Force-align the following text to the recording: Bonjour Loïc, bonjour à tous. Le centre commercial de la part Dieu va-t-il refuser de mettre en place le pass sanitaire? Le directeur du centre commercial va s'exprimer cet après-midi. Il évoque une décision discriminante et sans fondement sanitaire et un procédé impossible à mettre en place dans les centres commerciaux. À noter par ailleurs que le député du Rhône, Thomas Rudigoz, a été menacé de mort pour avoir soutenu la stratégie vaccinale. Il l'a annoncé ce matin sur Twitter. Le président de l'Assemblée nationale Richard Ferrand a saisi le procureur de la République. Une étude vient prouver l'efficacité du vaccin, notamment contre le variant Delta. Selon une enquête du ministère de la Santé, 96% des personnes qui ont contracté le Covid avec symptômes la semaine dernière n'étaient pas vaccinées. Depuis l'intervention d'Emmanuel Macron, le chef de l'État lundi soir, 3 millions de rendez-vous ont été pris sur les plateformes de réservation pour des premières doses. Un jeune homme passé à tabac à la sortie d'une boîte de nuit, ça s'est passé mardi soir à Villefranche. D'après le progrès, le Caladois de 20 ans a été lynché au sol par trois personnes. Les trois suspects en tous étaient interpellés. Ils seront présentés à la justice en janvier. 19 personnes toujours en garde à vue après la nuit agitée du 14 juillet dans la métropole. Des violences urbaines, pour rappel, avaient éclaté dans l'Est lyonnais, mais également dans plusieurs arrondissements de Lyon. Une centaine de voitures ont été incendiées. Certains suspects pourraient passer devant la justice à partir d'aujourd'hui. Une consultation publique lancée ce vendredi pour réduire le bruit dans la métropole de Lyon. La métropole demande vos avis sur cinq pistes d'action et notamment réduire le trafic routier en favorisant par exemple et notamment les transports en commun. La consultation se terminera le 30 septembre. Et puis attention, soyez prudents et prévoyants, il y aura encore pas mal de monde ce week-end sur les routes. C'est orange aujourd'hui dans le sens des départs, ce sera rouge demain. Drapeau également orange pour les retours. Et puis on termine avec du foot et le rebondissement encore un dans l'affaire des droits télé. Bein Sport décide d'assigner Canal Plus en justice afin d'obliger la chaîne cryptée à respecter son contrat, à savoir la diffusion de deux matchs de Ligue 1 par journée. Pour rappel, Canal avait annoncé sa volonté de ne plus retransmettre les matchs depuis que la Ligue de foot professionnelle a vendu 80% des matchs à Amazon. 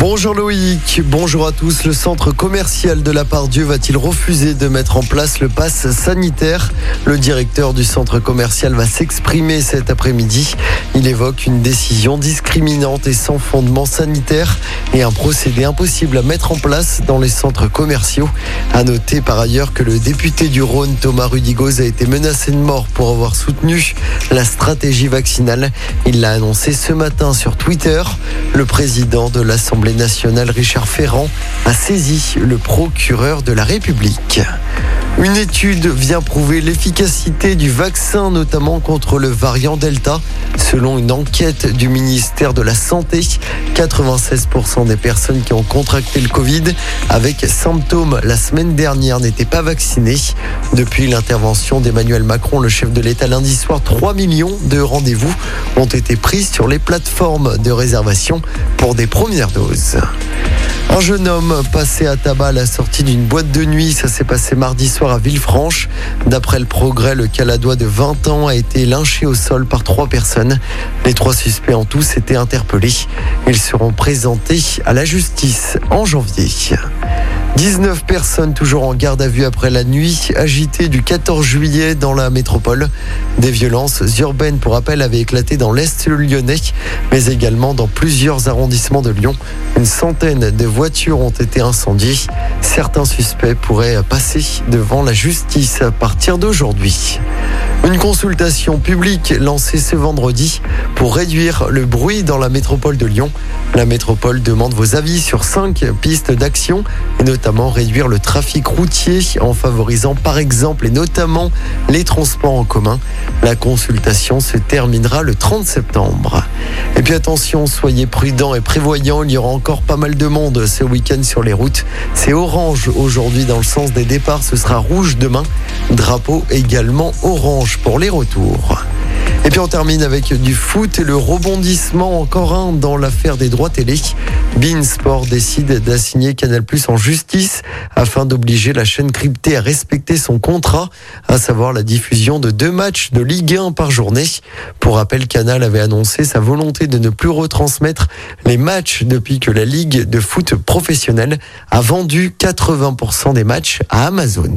Bonjour 0.00 0.32
Loïc, 0.32 1.02
bonjour 1.04 1.44
à 1.44 1.50
tous. 1.50 1.82
Le 1.82 1.92
centre 1.92 2.30
commercial 2.30 3.02
de 3.02 3.10
la 3.10 3.24
part 3.24 3.48
Dieu 3.48 3.64
va-t-il 3.64 3.96
refuser 3.96 4.54
de 4.54 4.68
mettre 4.68 4.96
en 4.96 5.02
place 5.02 5.40
le 5.40 5.48
pass 5.48 5.90
sanitaire? 5.90 6.72
Le 7.04 7.18
directeur 7.18 7.74
du 7.74 7.82
centre 7.82 8.20
commercial 8.20 8.74
va 8.74 8.86
s'exprimer 8.86 9.60
cet 9.60 9.90
après-midi. 9.90 10.54
Il 10.94 11.08
évoque 11.08 11.46
une 11.46 11.62
décision 11.62 12.16
discriminante 12.16 13.08
et 13.08 13.12
sans 13.12 13.40
fondement 13.40 13.86
sanitaire 13.86 14.58
et 14.94 15.02
un 15.02 15.10
procédé 15.10 15.64
impossible 15.64 16.16
à 16.18 16.22
mettre 16.22 16.52
en 16.52 16.56
place 16.56 17.00
dans 17.04 17.18
les 17.18 17.28
centres 17.28 17.68
commerciaux. 17.68 18.30
À 18.74 18.84
noter 18.84 19.20
par 19.20 19.40
ailleurs 19.40 19.72
que 19.72 19.82
le 19.82 19.98
député 19.98 20.46
du 20.46 20.62
Rhône, 20.62 20.94
Thomas 21.00 21.26
Rudigoz, 21.26 21.80
a 21.80 21.84
été 21.84 22.06
menacé 22.06 22.52
de 22.52 22.56
mort 22.56 22.86
pour 22.86 23.10
avoir 23.10 23.34
soutenu 23.34 23.96
la 24.30 24.44
stratégie 24.44 25.08
vaccinale. 25.08 25.72
Il 26.06 26.20
l'a 26.20 26.30
annoncé 26.30 26.72
ce 26.72 26.92
matin 26.92 27.34
sur 27.34 27.56
Twitter. 27.56 28.02
Le 28.54 28.64
président 28.64 29.28
de 29.28 29.40
l'Assemblée 29.40 29.87
nationale 29.94 30.50
Richard 30.50 30.88
Ferrand 30.88 31.28
a 31.64 31.72
saisi 31.72 32.36
le 32.40 32.58
procureur 32.58 33.42
de 33.42 33.52
la 33.52 33.64
République. 33.64 34.40
Une 35.20 35.36
étude 35.36 35.86
vient 35.88 36.22
prouver 36.22 36.60
l'efficacité 36.60 37.56
du 37.56 37.70
vaccin, 37.70 38.30
notamment 38.30 38.78
contre 38.78 39.18
le 39.18 39.26
variant 39.26 39.76
Delta. 39.76 40.20
Selon 40.56 40.96
une 40.96 41.10
enquête 41.10 41.66
du 41.74 41.88
ministère 41.88 42.54
de 42.54 42.62
la 42.62 42.74
Santé, 42.74 43.20
96% 43.74 44.86
des 44.86 44.96
personnes 44.96 45.42
qui 45.42 45.52
ont 45.54 45.64
contracté 45.64 46.20
le 46.20 46.28
Covid 46.28 46.62
avec 47.08 47.40
symptômes 47.40 48.20
la 48.22 48.36
semaine 48.36 48.76
dernière 48.76 49.18
n'étaient 49.18 49.44
pas 49.44 49.62
vaccinées. 49.62 50.18
Depuis 50.74 51.08
l'intervention 51.08 51.80
d'Emmanuel 51.80 52.22
Macron, 52.22 52.60
le 52.60 52.68
chef 52.68 52.92
de 52.92 53.00
l'État 53.00 53.26
lundi 53.26 53.56
soir, 53.56 53.80
3 53.82 54.14
millions 54.14 54.56
de 54.66 54.78
rendez-vous 54.78 55.34
ont 55.76 55.86
été 55.86 56.14
pris 56.14 56.44
sur 56.44 56.68
les 56.68 56.78
plateformes 56.78 57.58
de 57.58 57.72
réservation 57.72 58.40
pour 58.76 58.94
des 58.94 59.08
premières 59.08 59.50
doses. 59.50 59.98
Un 60.90 61.00
jeune 61.00 61.28
homme 61.28 61.62
passé 61.72 62.06
à 62.06 62.16
tabac 62.16 62.48
à 62.48 62.52
la 62.52 62.66
sortie 62.66 63.02
d'une 63.02 63.24
boîte 63.24 63.50
de 63.52 63.64
nuit, 63.64 63.92
ça 63.92 64.08
s'est 64.08 64.24
passé 64.24 64.56
mardi 64.56 64.88
soir 64.88 65.12
à 65.12 65.18
Villefranche. 65.18 65.88
D'après 66.26 66.58
le 66.58 66.64
progrès, 66.64 67.14
le 67.14 67.26
Caladois 67.26 67.76
de 67.76 67.84
20 67.84 68.28
ans 68.28 68.46
a 68.48 68.54
été 68.54 68.84
lynché 68.84 69.26
au 69.26 69.34
sol 69.34 69.66
par 69.66 69.84
trois 69.84 70.08
personnes. 70.08 70.58
Les 71.04 71.14
trois 71.14 71.34
suspects 71.34 71.74
en 71.74 71.84
tous 71.84 72.16
étaient 72.16 72.36
interpellés. 72.36 72.94
Ils 73.46 73.58
seront 73.58 73.92
présentés 73.92 74.62
à 74.86 74.92
la 74.92 75.04
justice 75.04 75.78
en 75.90 76.04
janvier. 76.04 76.48
19 77.58 78.04
personnes 78.04 78.54
toujours 78.54 78.84
en 78.84 78.94
garde 78.94 79.20
à 79.20 79.26
vue 79.26 79.44
après 79.44 79.68
la 79.68 79.82
nuit 79.82 80.30
agitée 80.36 80.88
du 80.88 81.02
14 81.02 81.44
juillet 81.44 81.96
dans 81.96 82.14
la 82.14 82.30
métropole. 82.30 82.88
Des 83.38 83.50
violences 83.50 84.00
urbaines, 84.20 84.58
pour 84.58 84.74
rappel, 84.74 85.02
avaient 85.02 85.18
éclaté 85.18 85.56
dans 85.56 85.72
l'Est 85.72 86.06
lyonnais, 86.06 86.60
mais 87.10 87.26
également 87.26 87.74
dans 87.74 87.88
plusieurs 87.88 88.48
arrondissements 88.48 89.02
de 89.02 89.10
Lyon. 89.10 89.34
Une 89.76 89.86
centaine 89.86 90.52
de 90.52 90.66
voitures 90.66 91.18
ont 91.18 91.30
été 91.30 91.60
incendiées. 91.60 92.14
Certains 92.60 93.04
suspects 93.04 93.56
pourraient 93.56 94.04
passer 94.08 94.62
devant 94.68 95.02
la 95.02 95.12
justice 95.12 95.82
à 95.82 95.90
partir 95.90 96.38
d'aujourd'hui. 96.38 97.18
Une 97.88 97.98
consultation 97.98 98.76
publique 98.76 99.32
lancée 99.40 99.78
ce 99.78 99.96
vendredi 99.96 100.60
pour 100.94 101.16
réduire 101.16 101.68
le 101.70 101.86
bruit 101.86 102.22
dans 102.22 102.36
la 102.36 102.50
métropole 102.50 102.98
de 102.98 103.06
Lyon. 103.06 103.30
La 103.74 103.86
métropole 103.86 104.42
demande 104.42 104.74
vos 104.74 104.94
avis 104.94 105.20
sur 105.20 105.42
cinq 105.42 105.86
pistes 106.02 106.30
d'action 106.30 106.84
et 107.18 107.24
notamment 107.24 107.70
réduire 107.70 108.06
le 108.06 108.18
trafic 108.18 108.66
routier 108.66 109.20
en 109.40 109.54
favorisant 109.54 110.14
par 110.14 110.36
exemple 110.36 110.86
et 110.86 110.90
notamment 110.90 111.50
les 111.88 112.04
transports 112.04 112.52
en 112.52 112.64
commun. 112.64 113.00
La 113.42 113.56
consultation 113.56 114.40
se 114.40 114.58
terminera 114.58 115.22
le 115.22 115.34
30 115.34 115.64
septembre. 115.66 116.44
Et 116.96 117.02
puis 117.02 117.14
attention, 117.14 117.66
soyez 117.66 118.06
prudents 118.06 118.54
et 118.54 118.60
prévoyants, 118.60 119.22
il 119.22 119.30
y 119.30 119.38
aura 119.38 119.48
encore 119.48 119.80
pas 119.80 119.96
mal 119.96 120.14
de 120.14 120.26
monde 120.26 120.66
ce 120.66 120.84
week-end 120.84 121.22
sur 121.22 121.42
les 121.42 121.54
routes. 121.54 121.86
C'est 122.12 122.34
orange 122.34 122.90
aujourd'hui 122.94 123.46
dans 123.46 123.58
le 123.58 123.62
sens 123.62 123.92
des 123.92 124.04
départs, 124.04 124.42
ce 124.42 124.56
sera 124.56 124.76
rouge 124.76 125.16
demain. 125.16 125.44
Drapeau 125.90 126.44
également 126.50 127.12
orange 127.22 127.77
pour 127.82 127.98
les 127.98 128.08
retours. 128.08 128.84
Et 129.44 129.50
puis 129.50 129.60
on 129.60 129.68
termine 129.68 130.02
avec 130.02 130.34
du 130.42 130.54
foot 130.54 130.98
et 130.98 131.04
le 131.04 131.16
rebondissement 131.16 132.20
encore 132.20 132.52
un 132.52 132.72
dans 132.72 132.96
l'affaire 132.96 133.36
des 133.36 133.48
droits 133.48 133.70
télé. 133.70 133.94
Bein 134.56 134.82
Sport 134.82 135.24
décide 135.26 135.82
d'assigner 135.82 136.34
Canal 136.34 136.62
Plus 136.62 136.88
en 136.88 136.96
justice 136.96 137.62
afin 137.96 138.26
d'obliger 138.26 138.72
la 138.72 138.84
chaîne 138.84 139.10
cryptée 139.10 139.56
à 139.56 139.62
respecter 139.62 140.18
son 140.18 140.38
contrat, 140.38 140.90
à 141.28 141.38
savoir 141.38 141.72
la 141.72 141.82
diffusion 141.82 142.40
de 142.40 142.50
deux 142.50 142.70
matchs 142.70 143.10
de 143.12 143.22
Ligue 143.22 143.56
1 143.56 143.72
par 143.72 143.90
journée. 143.90 144.26
Pour 144.80 144.96
rappel, 144.96 145.26
Canal 145.26 145.62
avait 145.62 145.80
annoncé 145.80 146.24
sa 146.24 146.40
volonté 146.40 146.86
de 146.86 146.98
ne 146.98 147.08
plus 147.08 147.30
retransmettre 147.30 148.08
les 148.44 148.58
matchs 148.58 149.04
depuis 149.04 149.40
que 149.40 149.50
la 149.50 149.64
Ligue 149.64 150.10
de 150.10 150.20
foot 150.20 150.56
professionnelle 150.56 151.38
a 151.70 151.80
vendu 151.80 152.34
80% 152.38 153.32
des 153.32 153.44
matchs 153.44 153.80
à 153.88 154.06
Amazon. 154.06 154.56